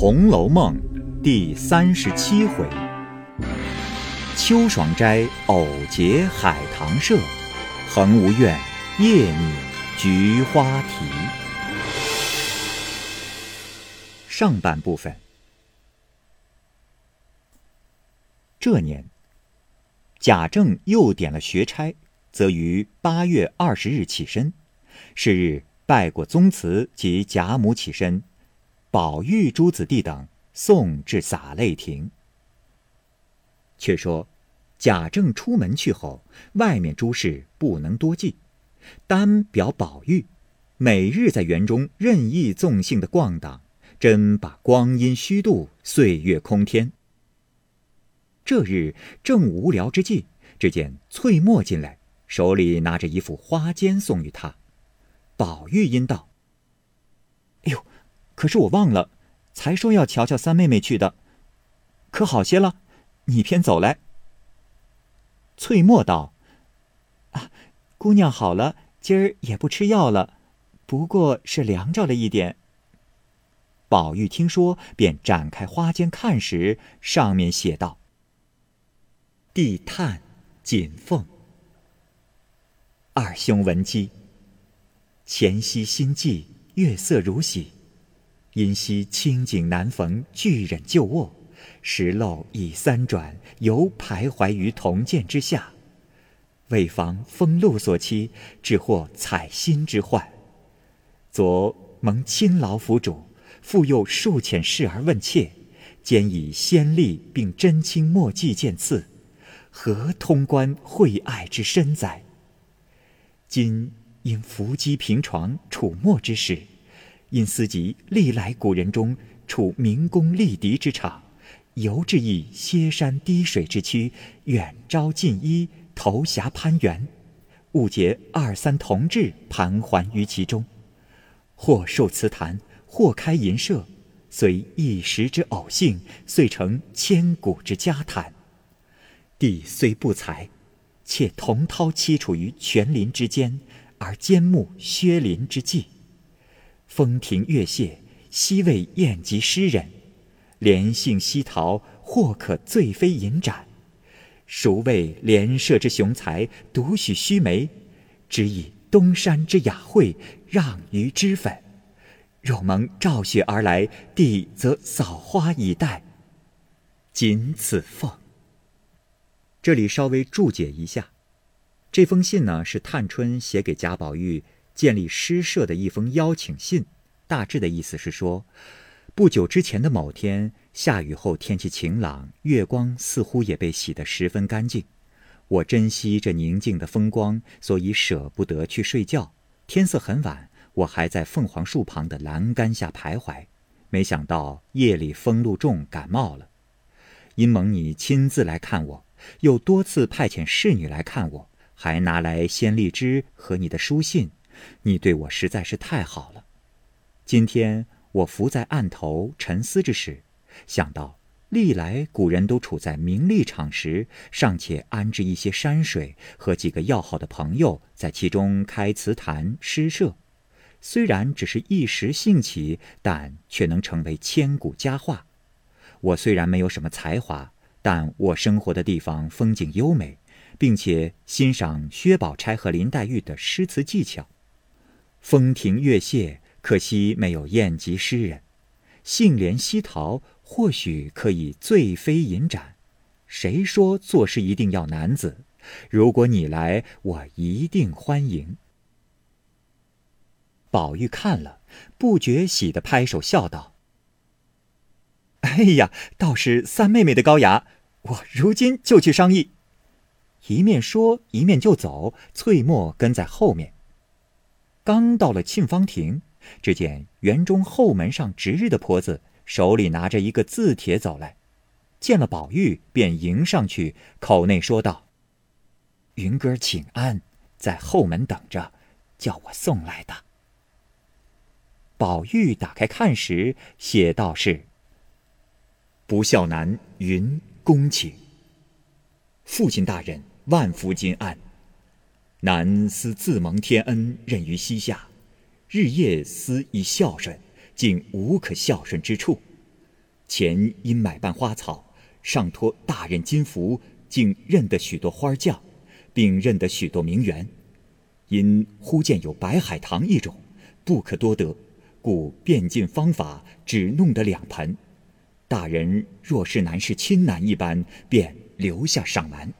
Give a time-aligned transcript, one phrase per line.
[0.00, 0.80] 红楼梦》
[1.22, 2.64] 第三十七回：
[4.36, 7.18] 秋爽斋偶结海棠社，
[7.88, 8.56] 恒无怨，
[9.00, 9.52] 夜拟
[9.96, 11.04] 菊花题。
[14.28, 15.16] 上半部分。
[18.60, 19.04] 这年，
[20.20, 21.92] 贾政又点了学差，
[22.30, 24.52] 则于八月二十日起身，
[25.16, 28.22] 是日拜过宗祠及贾母起身。
[28.90, 32.10] 宝玉诸子弟等送至洒泪亭。
[33.76, 34.26] 却说
[34.78, 38.36] 贾政出门去后，外面诸事不能多记，
[39.06, 40.24] 单表宝玉，
[40.78, 43.60] 每日在园中任意纵性的逛荡，
[44.00, 46.92] 真把光阴虚度，岁月空天。
[48.44, 50.24] 这日正无聊之际，
[50.58, 54.56] 只见翠墨进来，手里拿着一副花笺送与他。
[55.36, 56.28] 宝玉因道
[57.64, 57.84] ：“哎呦！”
[58.38, 59.10] 可是我忘了，
[59.52, 61.16] 才说要瞧瞧三妹妹去的，
[62.12, 62.76] 可好些了？
[63.24, 63.98] 你偏走来。
[65.56, 66.32] 翠墨道
[67.34, 67.50] ：“啊，
[67.98, 70.34] 姑娘好了，今儿也不吃药了，
[70.86, 72.54] 不过是凉着了一点。”
[73.90, 77.98] 宝玉听说，便展开花笺看时，上面写道
[79.52, 80.22] ：“地炭
[80.62, 81.26] 锦凤，
[83.14, 84.12] 二兄闻鸡，
[85.26, 87.72] 前夕心悸，月色如洗。”
[88.58, 91.32] 因惜清景难逢，俱忍旧卧。
[91.80, 95.72] 石漏已三转，犹徘徊于铜鉴之下。
[96.70, 100.28] 为防风露所欺，只获采薪之患。
[101.30, 103.22] 昨蒙亲劳府主，
[103.62, 105.52] 复又数遣侍儿问切，
[106.02, 109.06] 兼以先例并真卿墨迹见赐，
[109.70, 112.24] 何通关惠爱之深哉？
[113.46, 113.92] 今
[114.24, 116.58] 因伏击平床，楚墨之事。
[117.30, 121.22] 因思及历来古人中处明宫立敌之场，
[121.74, 124.12] 犹至意歇山滴水之区，
[124.44, 127.06] 远招近依，投峡攀援，
[127.72, 130.64] 误结二三同志盘桓于其中，
[131.54, 133.86] 或受祠坛，或开银社，
[134.30, 138.32] 虽一时之偶幸，遂成千古之佳谈。
[139.38, 140.48] 帝虽不才，
[141.04, 143.60] 且同涛栖处于泉林之间，
[143.98, 145.86] 而兼慕薛林之际。
[146.88, 147.98] 风亭月榭，
[148.30, 149.84] 昔为宴集诗人；
[150.58, 153.68] 莲杏西桃，或可醉飞银盏。
[154.46, 157.68] 孰谓莲社之雄才，独许须眉？
[158.28, 160.16] 只以东山之雅惠，
[160.48, 161.62] 让于脂粉。
[162.40, 166.02] 若蒙赵雪而来，帝则扫花以待。
[167.12, 168.10] 仅此奉。
[169.60, 171.10] 这里稍微注解一下，
[171.92, 174.42] 这封信呢是探春写给贾宝玉。
[174.78, 176.86] 建立诗社的一封邀请信，
[177.26, 178.46] 大致的意思是说，
[179.12, 184.84] 不久之前的某天下雨后天气晴朗，月光似乎也被洗得十分干净。
[185.48, 189.34] 我珍惜这宁静的风光，所以舍不得去睡觉。
[189.66, 193.46] 天色很晚，我还在凤凰树旁的栏杆下徘徊。
[193.90, 196.50] 没想到夜里风露重，感冒了。
[197.34, 199.04] 因蒙你亲自来看我，
[199.40, 204.30] 又多次派遣侍女来看我，还拿来鲜荔枝和你的书信。
[204.82, 206.44] 你对我实在是太好了。
[207.24, 210.22] 今天我伏在案头沉思之时，
[210.66, 211.18] 想到
[211.50, 220.16] 历来古人都处在名利场时，尚且安置一些山水和几个要好的朋友在其中开祠坛诗社，
[220.80, 225.26] 虽然只是一时兴起，但却能成为千古佳话。
[226.00, 227.52] 我虽然没有什么才华，
[227.82, 230.18] 但我生活的地方风景优美，
[230.56, 234.28] 并且欣赏薛宝钗和林黛玉的诗词技巧。
[235.20, 238.40] 风亭月榭，可惜没有宴集诗人；
[239.04, 242.76] 杏帘西桃，或许可以醉飞银盏。
[243.26, 245.44] 谁说做事一定要男子？
[245.90, 248.56] 如果你来，我一定欢迎。
[250.70, 251.60] 宝玉看了，
[251.98, 253.74] 不觉喜的拍手笑道
[255.40, 257.66] ：“哎呀，倒是三妹妹的高雅，
[258.02, 259.50] 我如今就去商议。”
[260.46, 263.74] 一面说，一面就走，翠墨跟在后面。
[264.88, 266.22] 刚到了沁芳亭，
[266.62, 271.36] 只见园中后门上值日的婆子手里拿着一个字帖走来，
[272.00, 275.04] 见了宝玉，便迎上去，口内说道
[276.16, 277.20] ：“云哥请安，
[277.58, 278.72] 在后门等着，
[279.18, 280.14] 叫我送来的。”
[281.98, 284.64] 宝玉打开看时，写道是
[286.08, 288.14] ：“不孝男云恭请，
[289.44, 291.38] 父亲大人万福金安。”
[292.40, 295.08] 男思自蒙天恩，任于膝下，
[295.68, 297.36] 日夜思以孝顺，
[297.74, 299.40] 竟无可孝顺之处。
[300.28, 301.92] 前因买办花草，
[302.22, 305.60] 上托大任金福，竟认得许多花匠，
[306.14, 307.44] 并认得许多名媛。
[308.28, 310.40] 因忽见有白海棠一种，
[310.84, 311.56] 不可多得，
[312.00, 314.76] 故变尽方法，只弄得两盆。
[315.48, 319.52] 大人若是难是亲男一般，便留下赏玩。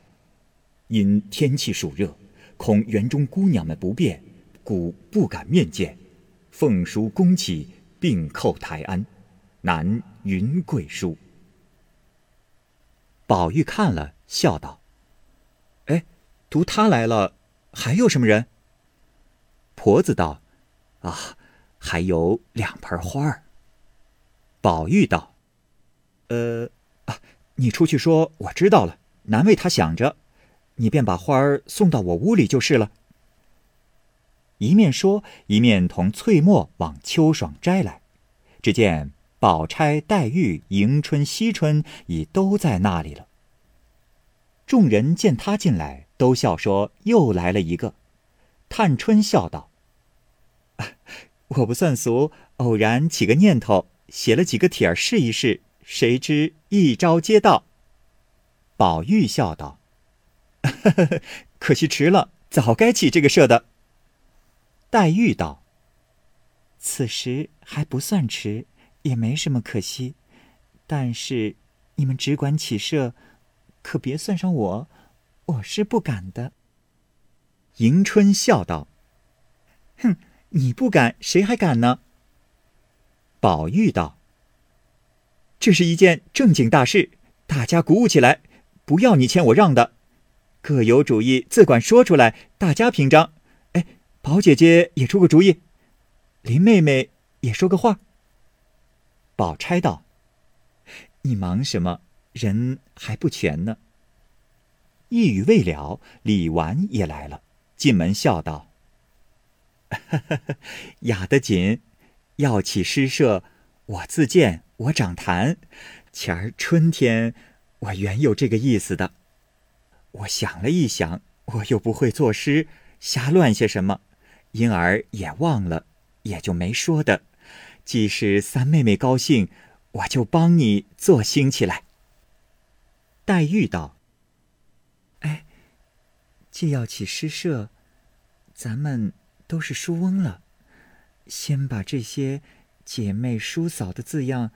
[0.87, 2.17] 因天气暑热，
[2.59, 4.23] 恐园中姑娘们不便，
[4.63, 5.97] 故不敢面见。
[6.51, 9.07] 奉书恭启，并叩台安。
[9.63, 11.17] 南云贵书。
[13.27, 14.81] 宝玉看了，笑道
[15.87, 16.05] ：“哎，
[16.51, 17.35] 读他来了，
[17.73, 18.47] 还有什么人？”
[19.77, 20.43] 婆子道
[21.01, 21.37] ：“啊，
[21.79, 23.45] 还有两盆花儿。”
[24.61, 25.35] 宝玉道。
[26.29, 26.69] 呃，
[27.05, 27.19] 啊，
[27.55, 30.17] 你出去说，我知道了，难为他想着，
[30.79, 32.91] 你便把花儿送到我屋里就是了。
[34.59, 38.01] 一面说，一面同翠墨往秋爽斋来。
[38.61, 43.29] 只见宝钗、黛玉、迎春、惜春已都在那里了。
[44.67, 47.95] 众人见他进来，都笑说：“又来了一个。”
[48.69, 49.71] 探春笑道
[51.49, 57.65] ：“我不算俗，偶然起个念头，写了几个帖儿试一试。”谁知一招接到。
[58.77, 59.79] 宝玉笑道
[61.59, 63.67] ：“可惜迟了，早该起这个社的。”
[64.91, 65.63] 黛玉道
[66.79, 68.67] ：“此时还不算迟，
[69.03, 70.15] 也没什么可惜。
[70.87, 71.57] 但是
[71.97, 73.15] 你们只管起社，
[73.83, 74.89] 可别算上我，
[75.47, 76.53] 我是不敢的。”
[77.79, 78.89] 迎春笑道
[79.99, 80.17] ：“哼，
[80.51, 82.01] 你不敢，谁还敢呢？”
[83.41, 84.19] 宝玉道。
[85.61, 87.11] 这是一件正经大事，
[87.47, 88.41] 大家鼓舞起来，
[88.85, 89.93] 不要你谦我让的，
[90.69, 93.33] 各有主意自管说出来，大家评章。
[93.73, 93.87] 哎，
[94.21, 95.63] 宝姐姐也出个主意，
[96.43, 97.09] 林妹妹
[97.41, 98.01] 也说个话。
[99.35, 100.05] 宝钗道
[101.25, 102.03] ：“你忙什么？
[102.35, 103.79] 人还不全呢。”
[105.09, 107.41] 一语未了，李纨也来了，
[107.75, 108.71] 进门笑道
[111.09, 111.81] ：“雅得紧，
[112.37, 113.43] 要起诗社，
[113.87, 115.57] 我自荐。”我长痰，
[116.13, 117.35] 前儿春天，
[117.79, 119.15] 我原有这个意思的。
[120.19, 122.67] 我想了一想，我又不会作诗，
[123.01, 124.01] 瞎乱些什么，
[124.53, 125.87] 因而也忘了，
[126.23, 127.23] 也就没说的。
[127.85, 129.49] 既是三妹妹高兴，
[129.93, 131.85] 我就帮你做兴起来。
[133.25, 133.97] 黛玉道
[135.21, 135.45] ：“哎，
[136.51, 137.71] 既要起诗社，
[138.55, 139.13] 咱们
[139.47, 140.43] 都是书翁了，
[141.27, 142.43] 先把这些
[142.85, 144.51] 姐妹叔嫂的字样。”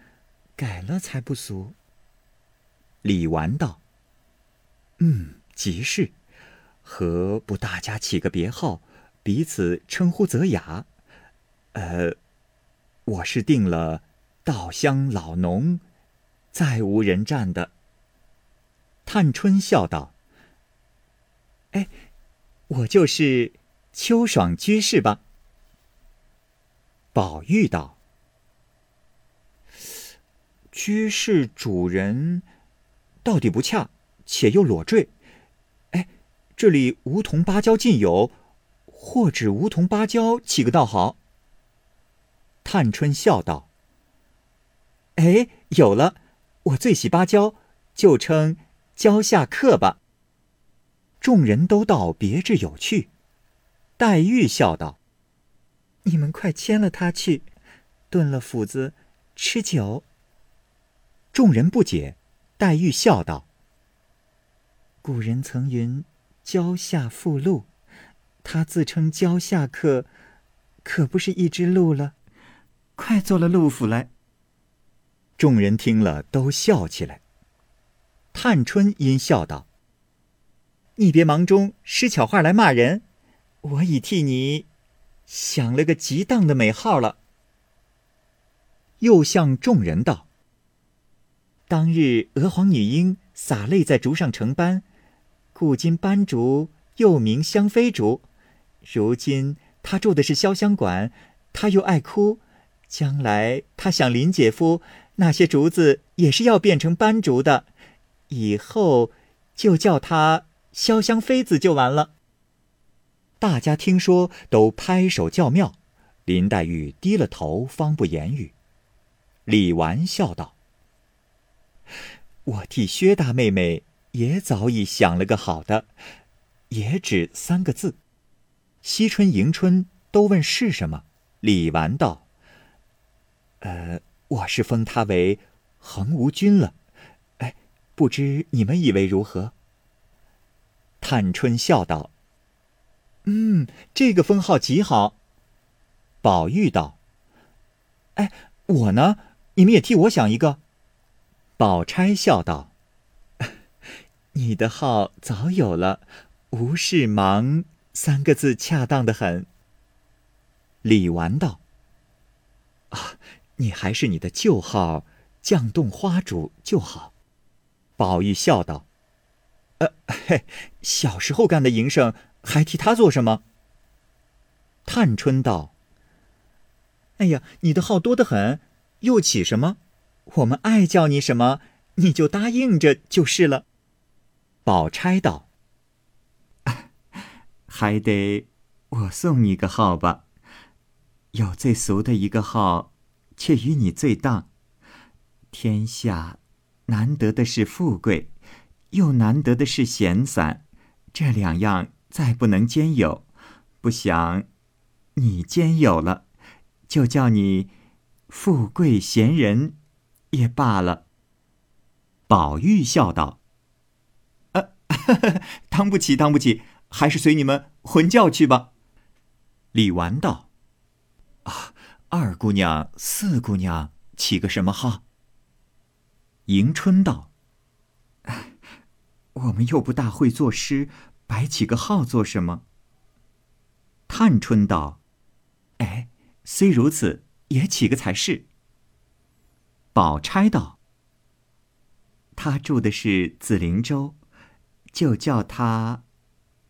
[0.54, 1.72] 改了才不俗。
[3.00, 3.80] 李纨道
[5.00, 6.12] ：“嗯，即是，
[6.82, 8.82] 何不大家起个别号，
[9.22, 10.86] 彼此称呼则雅？
[11.72, 12.16] 呃，
[13.04, 14.02] 我是定了
[14.44, 15.80] 稻香老农，
[16.50, 17.70] 再无人占的。”
[19.04, 20.14] 探春笑道
[21.72, 21.88] ：“哎，
[22.68, 23.52] 我就是
[23.92, 25.20] 秋爽居士吧。”
[27.12, 27.98] 宝玉道。
[30.70, 32.42] 居士主人，
[33.22, 33.90] 到底不恰，
[34.24, 35.10] 且又裸坠。
[36.62, 38.30] 这里梧桐芭蕉尽有，
[38.86, 41.16] 或指梧桐芭蕉起个倒好。
[42.62, 43.68] 探春笑道
[45.18, 46.14] ：“哎，有了，
[46.62, 47.56] 我最喜芭蕉，
[47.96, 48.56] 就称
[48.94, 49.98] 蕉下客吧。”
[51.18, 53.08] 众人都道别致有趣。
[53.96, 55.00] 黛玉笑道
[56.04, 57.42] ：“你们快牵了他去，
[58.08, 58.94] 炖了斧子，
[59.34, 60.04] 吃酒。”
[61.34, 62.14] 众人不解，
[62.56, 63.48] 黛玉笑道
[65.02, 66.04] ：“古人曾云
[66.42, 67.66] ‘蕉下附鹿’，
[68.42, 70.06] 他自称‘蕉下客’，
[70.82, 72.14] 可不是一只鹿了？
[72.94, 74.10] 快做了鹿府来。”
[75.38, 77.20] 众人听了，都笑起来。
[78.32, 79.66] 探春因笑道
[80.96, 83.02] ：“你别忙中施巧话来骂人，
[83.60, 84.66] 我已替你
[85.26, 87.18] 想了个极当的美号了。”
[89.00, 90.28] 又向众人道。
[91.66, 94.82] 当日娥皇女英洒泪在竹上成斑，
[95.62, 98.20] 故今斑竹又名香妃竹。
[98.92, 101.12] 如今她住的是潇湘馆，
[101.52, 102.40] 她又爱哭，
[102.88, 104.82] 将来她想林姐夫，
[105.14, 107.66] 那些竹子也是要变成斑竹的，
[108.26, 109.12] 以后
[109.54, 112.14] 就叫她潇湘妃子就完了。
[113.38, 115.76] 大家听说都拍手叫妙，
[116.24, 118.52] 林黛玉低了头，方不言语。
[119.44, 120.56] 李纨笑道。
[122.42, 125.84] 我替薛大妹妹也早已想了个好的，
[126.68, 127.96] 也只三个字。
[128.82, 131.04] 惜春、迎春都问是什么，
[131.40, 132.26] 李纨道
[133.60, 135.38] ：“呃，我是封他为
[135.78, 136.74] 恒无君了。
[137.38, 137.54] 哎，
[137.94, 139.52] 不知你们以为如何？”
[141.00, 142.10] 探春笑道
[143.24, 145.16] ：“嗯，这个封号极好。”
[146.20, 146.98] 宝玉道
[148.14, 148.30] ：“哎，
[148.66, 149.16] 我呢？
[149.54, 150.58] 你们也替我想一个。”
[151.56, 152.71] 宝钗笑道
[154.32, 156.00] ：“你的号早有了
[156.50, 159.46] ，‘无事忙’三个字恰当的很。”
[160.82, 161.60] 李纨道
[162.90, 163.18] ：“啊，
[163.56, 165.04] 你还是你的旧号
[165.42, 167.12] ‘绛洞花主’就好。”
[167.96, 168.86] 宝玉笑道
[169.78, 170.44] ：“呃，嘿，
[170.80, 173.42] 小时候干的营生，还替他做什么？”
[174.84, 175.72] 探春道。
[177.18, 178.58] 哎呀，你的号多得很，
[179.00, 179.76] 又起什么？
[180.24, 181.60] 我们爱叫你什么，
[181.96, 183.64] 你就答应着就是了。
[184.64, 185.48] 宝钗道
[187.66, 188.48] ：“还得
[188.88, 190.24] 我送你个号吧。
[191.32, 192.92] 有最俗的一个号，
[193.36, 194.48] 却与你最当。
[195.50, 196.38] 天下
[196.86, 198.30] 难得的是富贵，
[198.90, 200.66] 又难得的是闲散，
[201.12, 203.26] 这两样再不能兼有。
[203.80, 204.44] 不想
[205.14, 206.26] 你兼有了。”
[206.92, 207.70] 就叫你
[208.28, 209.78] 富贵闲人
[210.32, 211.06] 也罢了。
[212.26, 213.40] 宝玉笑道：“，
[215.68, 218.72] 当不起，当不起，还是随你们混叫去吧。”
[219.72, 220.50] 李纨道
[221.44, 221.74] ：“啊，
[222.08, 225.04] 二姑娘、四姑娘起个什么号？”
[226.46, 227.30] 迎春道
[229.34, 230.88] ：“我们又不大会作诗，
[231.26, 232.62] 白起个号做什么？”
[234.08, 235.00] 探春道
[235.78, 236.08] ：“哎。”
[236.44, 238.46] 虽如此，也起个才是。
[239.92, 240.80] 宝钗道
[242.34, 244.16] ：“他住的是紫菱洲，
[244.92, 246.04] 就叫他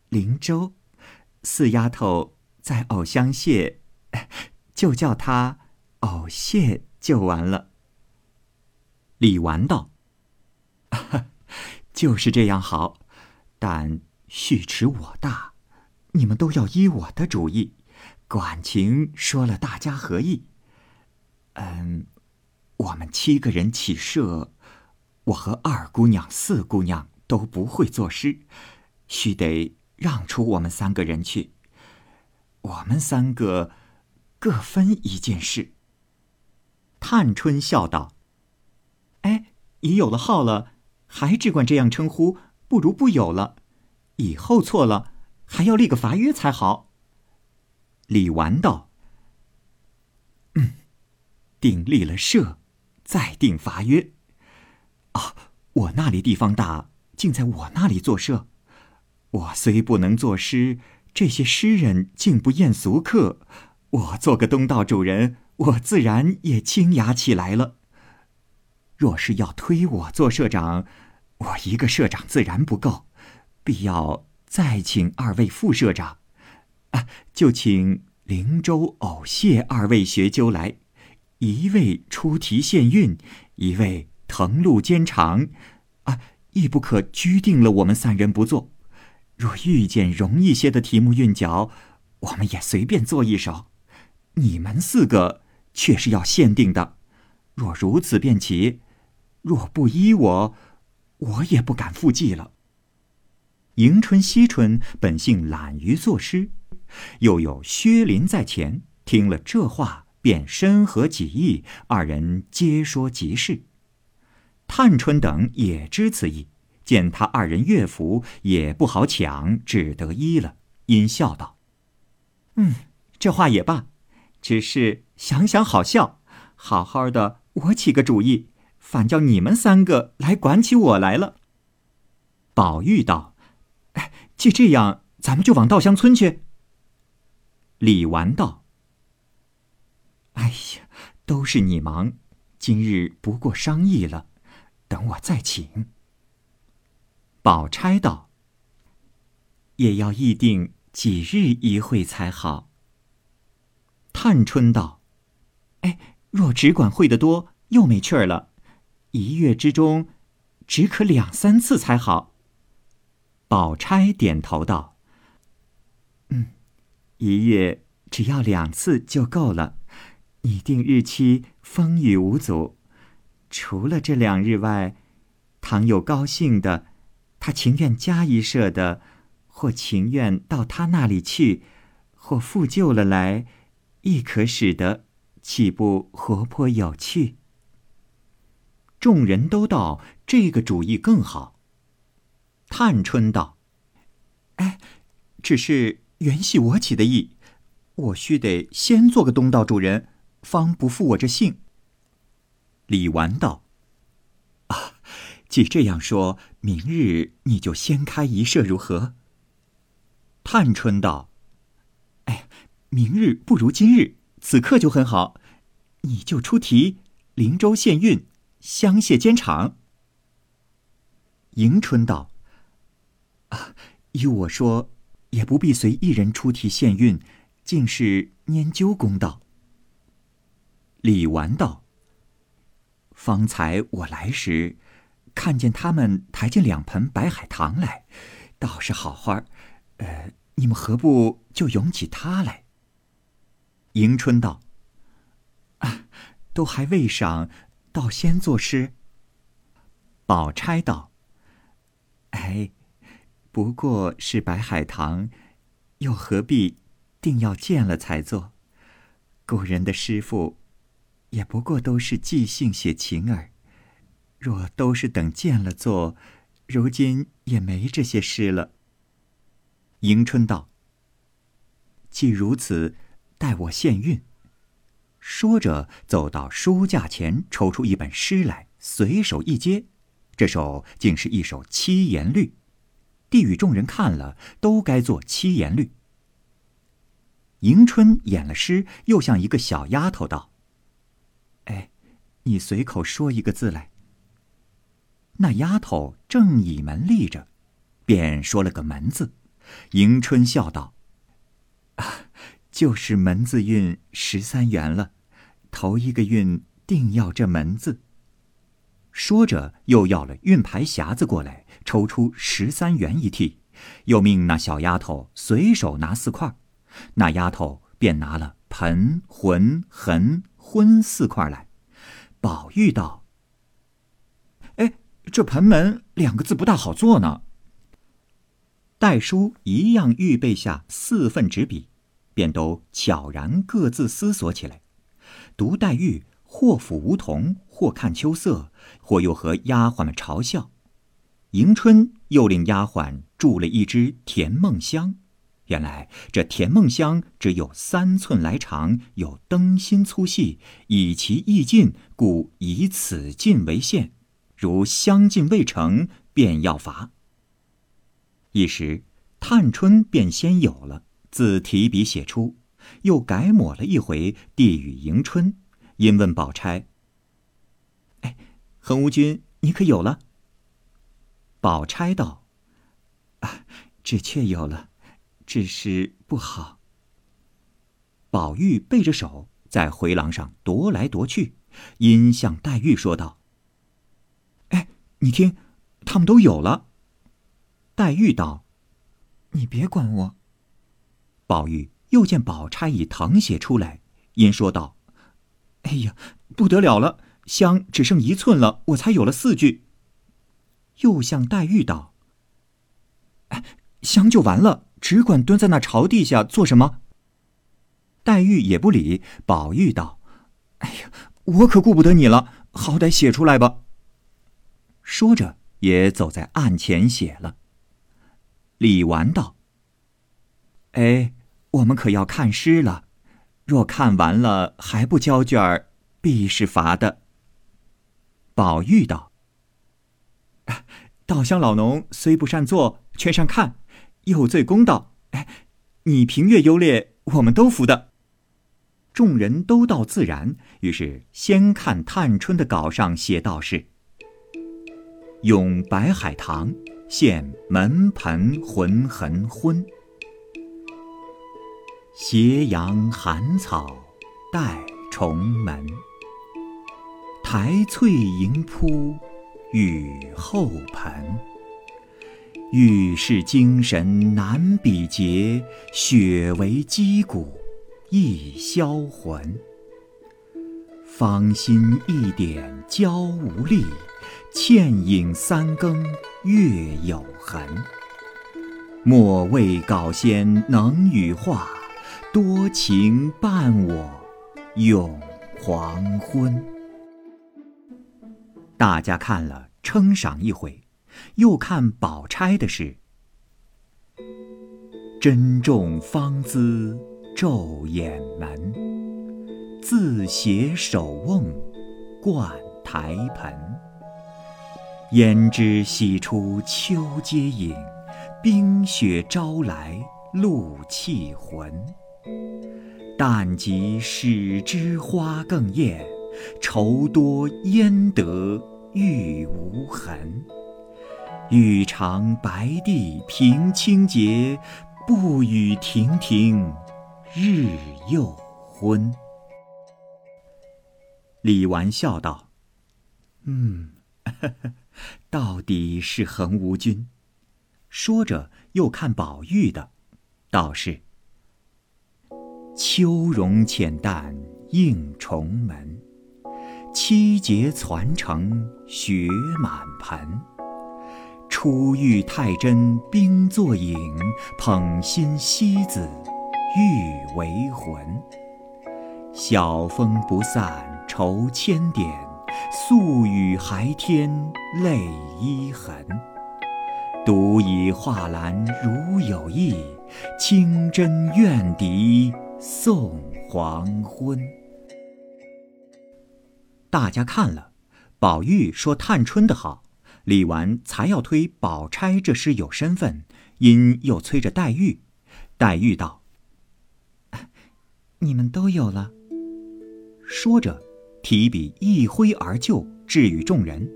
[0.08, 0.74] 灵洲；
[1.42, 3.78] 四丫头在藕香榭，
[4.74, 5.58] 就叫他
[6.00, 7.70] 藕榭，就完了。”
[9.18, 9.90] 李纨道
[11.92, 12.98] ：“就是这样好，
[13.58, 15.52] 但续迟我大，
[16.12, 17.74] 你们都要依我的主意。”
[18.28, 20.46] 管情说了，大家合意。
[21.52, 22.06] 嗯，
[22.78, 24.52] 我们七个人起社，
[25.24, 28.40] 我和二姑娘、四姑娘都不会作诗，
[29.08, 31.54] 须得让出我们三个人去。
[32.60, 33.70] 我们三个
[34.38, 35.72] 各分一件事。
[37.00, 38.12] 探春笑道
[39.22, 39.46] ：“哎，
[39.80, 40.72] 已有了号了，
[41.06, 42.36] 还只管这样称呼，
[42.68, 43.56] 不如不有了。
[44.16, 45.14] 以后错了，
[45.46, 46.92] 还要立个罚约才好。”
[48.08, 48.90] 李纨道
[50.56, 50.74] ：“嗯，
[51.58, 52.58] 定立了社，
[53.02, 54.12] 再定罚约。
[55.12, 55.34] 啊，
[55.72, 58.46] 我那里地方大，竟在我那里做社。
[59.30, 60.78] 我虽不能作诗，
[61.14, 63.40] 这些诗人竟不厌俗客。
[63.90, 67.76] 我做个东道主人，我自然也清雅起来了。
[68.96, 70.86] 若是要推我做社长，
[71.38, 73.06] 我一个社长自然不够，
[73.64, 76.18] 必要再请二位副社长。”
[76.92, 80.76] 啊，就请灵州、藕谢二位学究来，
[81.38, 83.16] 一位出题献韵，
[83.56, 85.48] 一位誊录兼长，
[86.52, 88.70] 亦不可拘定了我们三人不做。
[89.36, 91.70] 若遇见容易些的题目韵脚，
[92.20, 93.66] 我们也随便做一首。
[94.34, 95.42] 你们四个
[95.74, 96.96] 却是要限定的。
[97.54, 98.80] 若如此便起，
[99.42, 100.54] 若不依我，
[101.18, 102.52] 我也不敢复记了。
[103.76, 106.50] 迎春、惜春本性懒于作诗。
[107.20, 111.64] 又有薛林在前，听了这话，便深合己意。
[111.88, 113.62] 二人皆说极是。
[114.74, 116.48] 探春等也知此意，
[116.82, 120.56] 见他二人乐服，也不好抢，只得依了。
[120.86, 121.58] 因笑道
[122.56, 122.76] ：“嗯，
[123.18, 123.84] 这话也罢，
[124.40, 126.22] 只是想想好笑。
[126.54, 128.48] 好好的，我起个主意，
[128.78, 131.36] 反叫你们三个来管起我来了。”
[132.54, 133.34] 宝玉道
[133.92, 136.44] ：“哎，既这样，咱们就往稻香村去。”
[137.76, 138.64] 李纨道
[140.32, 140.88] ：“哎呀，
[141.26, 142.14] 都是你忙，
[142.58, 144.28] 今日不过商议了，
[144.92, 145.86] 等我再请。”
[147.40, 148.28] 宝钗道
[149.76, 152.68] ：“也要议定几日一会才好。”
[154.12, 155.00] 探春道
[155.80, 158.50] ：“哎，若只管会得多，又没趣儿了。
[159.12, 160.08] 一月之中，
[160.66, 162.34] 只可两三次才好。”
[163.48, 164.98] 宝钗点头道
[166.28, 166.50] ：“嗯。”
[167.16, 169.78] 一月只要两次就够了，
[170.42, 172.76] 拟定日期风雨无阻。
[173.52, 174.96] 除了这两日外，
[175.60, 176.86] 倘有高兴的，
[177.38, 179.02] 他情愿加一社的，
[179.46, 181.62] 或情愿到他那里去，
[182.16, 183.44] 或复旧了来，
[184.00, 185.04] 亦可使得，
[185.42, 187.36] 岂不活泼有趣？
[188.98, 191.60] 众人都道这个主意更好。
[192.68, 193.58] 探春道
[194.56, 194.78] ：“哎，
[195.42, 197.36] 只是原系我起的意，
[197.96, 200.08] 我须得先做个东道主人，
[200.40, 201.58] 方不负我这姓。”
[202.86, 203.64] 李纨道
[204.68, 204.94] ：“啊，
[205.48, 209.14] 既这样说，明日你就先开一社如何？”
[210.44, 211.30] 探春道
[212.26, 212.48] ：“哎，
[212.90, 215.40] 明日不如今日，此刻就很好。
[216.02, 216.98] 你就出题，
[217.34, 218.26] 灵州县运，
[218.60, 219.76] 香榭监场。”
[221.56, 222.30] 迎春道
[223.50, 223.74] ：“啊，
[224.12, 224.90] 依我说，
[225.30, 227.20] 也不必随一人出题县运，
[227.62, 229.40] 竟是拈阄公道。”
[231.02, 231.81] 李纨道
[233.22, 234.76] ：“方才我来时，
[235.32, 238.04] 看见他们抬进两盆白海棠来，
[238.58, 239.44] 倒是好花。”
[239.98, 242.64] 呃，你们何不就咏起它来？
[243.92, 244.60] 迎春道
[245.78, 246.06] ：“啊，
[246.52, 247.48] 都还未赏，
[247.92, 248.92] 倒先作诗。”
[250.26, 251.12] 宝钗道
[252.30, 252.72] ：“哎，
[253.52, 255.30] 不过是白海棠，
[255.98, 256.76] 又何必
[257.20, 258.50] 定要见了才做？
[259.46, 260.56] 古人的诗赋，
[261.32, 263.50] 也不过都是即兴写情儿。
[264.38, 266.16] 若都是等见了做，
[266.66, 268.72] 如今也没这些诗了。”
[270.00, 270.68] 迎春道
[272.10, 272.96] ：“既如此，
[273.38, 274.22] 待我献韵。”
[275.20, 279.84] 说着，走到书架前，抽出一本诗来，随手一接，
[280.36, 282.54] 这首竟是一首七言律。
[283.30, 285.92] 递与众人看了，都该做七言律。
[287.60, 290.50] 迎春演了诗，又向一个小丫头道：“，
[292.44, 293.90] 你随口说一个字来。”
[295.38, 297.48] 那丫头正倚门立着，
[298.04, 299.32] 便说了个“门”字。
[299.92, 300.94] 迎春笑道
[301.96, 302.04] ：“啊，
[302.70, 305.12] 就是门字韵十三元了，
[305.70, 308.02] 头一个韵定要这门字。”
[309.10, 313.56] 说着，又要了韵牌匣子过来，抽出十三元一屉，
[314.04, 316.56] 又命那小丫头随手拿四块，
[317.14, 321.68] 那丫头便拿了盆、魂、痕、昏四块来。
[322.42, 323.24] 宝玉道
[324.74, 324.94] ：“哎，
[325.30, 327.42] 这盆门两个字不大好做呢。”
[328.98, 331.88] 戴叔一样预备下四份纸笔，
[332.34, 334.82] 便都悄然各自思索起来。
[335.56, 340.72] 独黛玉或抚梧桐，或看秋色，或又和丫鬟们嘲笑。
[341.52, 345.14] 迎春又令丫鬟铸了一支甜梦香。
[345.72, 350.58] 原来这甜梦香只有三寸来长，有灯芯粗细，
[350.88, 354.12] 以其意尽，故以此尽为限。
[354.54, 357.10] 如香尽未成，便要罚。
[358.52, 359.04] 一时，
[359.40, 362.56] 探春便先有了，自提笔写出，
[363.02, 365.56] 又改抹了一回，递与迎春，
[365.96, 366.86] 因问宝钗
[368.20, 368.36] ：“哎，
[368.78, 370.18] 恒无君，你可有了？”
[371.60, 372.44] 宝钗道
[373.40, 373.64] ：“啊，
[374.04, 374.90] 只却有了，
[375.52, 376.80] 只是不好。”
[378.32, 381.56] 宝玉背着手在回廊上踱来踱去，
[381.98, 383.38] 因向黛玉说道
[384.68, 384.88] ：“哎，
[385.18, 385.54] 你听，
[386.06, 386.86] 他们都有了。”
[387.94, 388.64] 黛玉道
[389.52, 390.36] ：“你别管我。”
[391.46, 394.00] 宝玉又见宝钗已誊写出来，
[394.36, 394.96] 因说道
[395.82, 396.16] ：“哎呀，
[396.56, 397.18] 不得了了！
[397.44, 399.84] 香只剩一寸了，我才有了四句。”
[401.00, 402.14] 又向黛玉道
[403.48, 403.62] ：“哎，
[404.00, 407.00] 香就完了，只管蹲在那朝地下做什么？”
[408.24, 409.20] 黛玉也不理。
[409.44, 410.20] 宝玉道
[410.78, 411.10] ：“哎呀，
[411.44, 413.80] 我可顾不得你了，好歹写出来吧。”
[415.02, 417.56] 说着，也走在案前写了。
[418.78, 419.56] 李纨道
[420.92, 421.34] ：“哎，
[421.72, 423.04] 我们可要看诗了，
[423.64, 427.22] 若看完了还不交卷儿，必是罚的。”
[428.54, 429.32] 宝玉道
[431.26, 433.74] ：“稻香老农虽不善作，却善看，
[434.24, 435.14] 有罪公道。
[435.30, 435.46] 哎，
[436.04, 438.12] 你评阅优劣，我们都服的。”
[439.12, 443.86] 众人都道自然，于是先看探春的稿上写道是
[445.42, 446.72] ：“咏白海棠。”
[447.08, 449.84] 现门盆浑痕昏，
[452.14, 454.02] 斜阳寒草
[454.50, 455.86] 带重门。
[457.44, 459.14] 苔翠盈铺
[459.74, 461.38] 雨后盆，
[462.72, 467.52] 玉是精神难比劫，雪为肌骨
[468.08, 469.60] 易销魂。
[471.04, 473.84] 芳心一点娇无力。
[474.54, 476.02] 倩影三更
[476.44, 477.62] 月有痕，
[479.02, 481.68] 莫谓稿仙能与画，
[482.32, 484.10] 多情伴我
[484.76, 485.20] 永
[485.58, 486.64] 黄昏。
[488.78, 490.81] 大家看了，称赏一回，
[491.36, 492.96] 又看宝钗的诗
[495.20, 496.98] ：“珍重芳姿
[497.36, 501.44] 昼掩门，自携手瓮
[502.20, 502.50] 灌
[502.84, 503.52] 台盆。
[505.12, 507.76] 胭脂洗出秋阶影，
[508.42, 511.70] 冰雪招来露气魂。
[513.18, 516.04] 但及始知花更艳，
[516.60, 518.60] 愁多焉得
[518.94, 520.44] 玉无痕？
[521.52, 524.58] 欲尝白帝平清节，
[525.06, 526.74] 不与亭亭
[527.34, 527.68] 日
[528.08, 528.32] 又
[528.70, 529.14] 昏。
[531.42, 532.48] 李纨笑道
[533.44, 533.90] ：“嗯，
[535.28, 537.06] 到底是横无君。”
[537.90, 539.90] 说着又看宝玉的，
[540.50, 541.02] 道是
[542.74, 544.34] ：“秋容浅淡
[544.70, 546.00] 映重门。”
[546.94, 549.28] 七节攒成雪
[549.62, 550.40] 满盆，
[551.52, 553.94] 初遇太真冰作影，
[554.58, 556.08] 捧心西子
[556.78, 557.94] 玉为魂。
[559.34, 562.10] 晓风不散愁千点，
[562.72, 564.30] 宿雨还添
[564.82, 564.98] 泪
[565.38, 565.94] 依痕。
[567.24, 569.76] 独倚画栏如有意，
[570.40, 574.40] 清真怨笛送黄昏。
[576.88, 577.72] 大家看了，
[578.18, 579.82] 宝玉说探春的好，
[580.24, 583.24] 李纨才要推宝钗这诗有身份，
[583.58, 585.00] 因又催着黛玉。
[585.58, 586.22] 黛玉道
[588.20, 589.10] ：“你们都有了。”
[590.26, 590.80] 说着，
[591.22, 593.90] 提笔一挥而就，置与众人。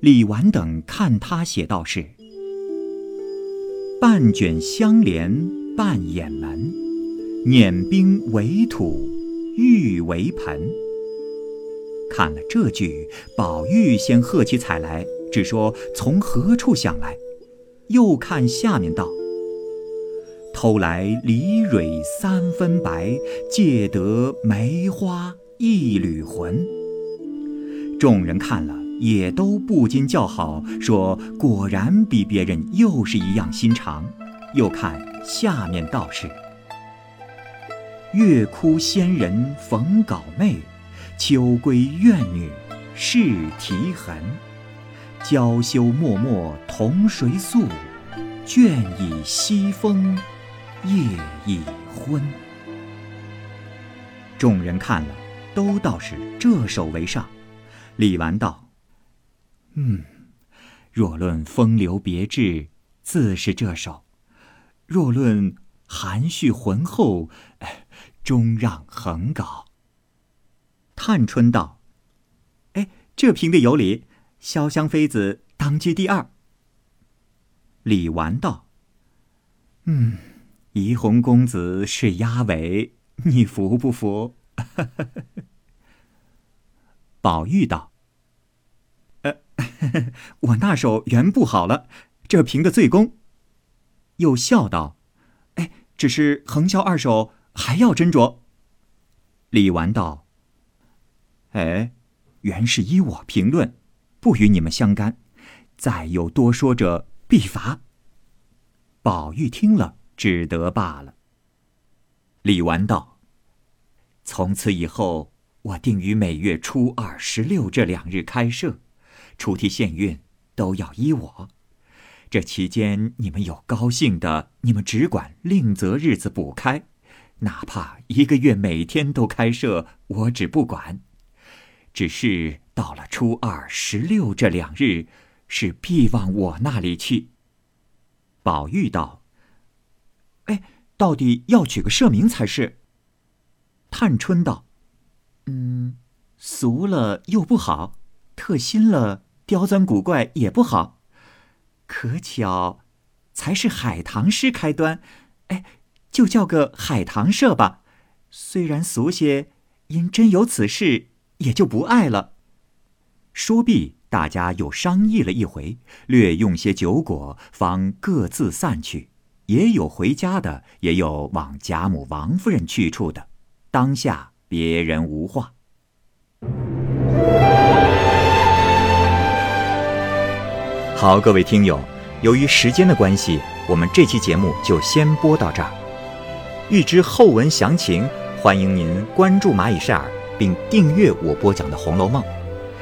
[0.00, 2.06] 李纨等看他写道是
[4.00, 5.30] ：“半卷香帘
[5.76, 6.72] 半掩门，
[7.44, 9.06] 碾冰为土，
[9.56, 10.58] 玉为盆。”
[12.10, 17.16] 看了这句，宝玉先喝起彩来，只说从何处想来。
[17.88, 19.08] 又看下面道
[20.54, 23.18] ：“偷来梨蕊三分白，
[23.50, 26.64] 借得梅花一缕魂。”
[27.98, 34.04] 众人看了，也都不禁叫好，说：“果然比别人又是一样心肠。”
[34.54, 36.28] 又看下面道是
[38.14, 40.56] ：“月窟仙人逢稿妹。”
[41.18, 42.48] 秋闺怨女
[42.94, 43.18] 是
[43.58, 44.16] 啼痕，
[45.22, 47.66] 娇羞脉脉同谁诉？
[48.46, 50.16] 倦倚西风，
[50.84, 51.60] 夜已
[51.94, 52.22] 昏。
[54.38, 55.14] 众人看了，
[55.54, 57.28] 都道是这首为上。
[57.96, 58.70] 李纨道
[59.74, 60.04] ：“嗯，
[60.90, 62.68] 若论风流别致，
[63.02, 64.04] 自是这首；
[64.86, 65.54] 若论
[65.86, 67.28] 含蓄浑厚，
[68.24, 69.66] 终让横稿。”
[70.96, 71.78] 探春道
[72.72, 74.04] ：“哎，这评的有理，
[74.40, 76.30] 潇湘妃子当居第二。”
[77.82, 78.68] 李纨道
[79.84, 80.18] ：“嗯，
[80.72, 84.36] 怡红公子是压尾，你服不服？”
[87.22, 87.92] 宝玉道
[89.22, 89.40] ：“呃，
[90.40, 91.88] 我那手原不好了，
[92.28, 93.16] 这评的最公。”
[94.16, 94.98] 又笑道
[95.56, 98.40] ：“哎，只是横箫二首还要斟酌。”
[99.50, 100.26] 李纨道。
[101.52, 101.92] 哎，
[102.42, 103.74] 原是依我评论，
[104.20, 105.16] 不与你们相干。
[105.76, 107.80] 再有多说者，必罚。
[109.02, 111.14] 宝玉听了，只得罢了。
[112.42, 113.18] 李纨道
[114.24, 118.78] ：“从此以后，我定于每月初二、十六这两日开设，
[119.38, 120.20] 出题限韵
[120.54, 121.48] 都要依我。
[122.28, 126.86] 这期间你们有高兴的，你们只管另择日子补开，
[127.38, 131.00] 哪怕一个月每天都开设，我只不管。”
[131.92, 135.06] 只是到了初二、十六这两日，
[135.48, 137.28] 是必往我那里去。
[138.42, 139.22] 宝玉道
[140.48, 140.62] ：“哎，
[140.96, 142.78] 到底要取个社名才是。”
[143.92, 144.64] 探春道
[145.44, 145.98] ：“嗯，
[146.38, 147.98] 俗了又不好，
[148.34, 151.02] 特新了刁钻古怪也不好。
[151.86, 152.80] 可巧，
[153.34, 155.02] 才是海棠诗开端，
[155.48, 155.66] 哎，
[156.10, 157.82] 就叫个海棠社吧。
[158.30, 159.50] 虽然俗些，
[159.88, 161.08] 因真有此事。”
[161.40, 162.34] 也就不爱了。
[163.32, 169.08] 说毕，大家又商议了一回，略用些酒果，方各自散去。
[169.46, 173.28] 也有回家的，也有往贾母、王夫人去处的。
[173.70, 175.52] 当下别人无话。
[180.96, 181.80] 好，各位听友，
[182.22, 185.70] 由于时间的关系，我们这期节目就先播到这儿。
[186.68, 190.10] 欲知后文详情，欢迎您关注蚂蚁晒尔。
[190.38, 192.22] 并订阅我播讲的《红楼梦》，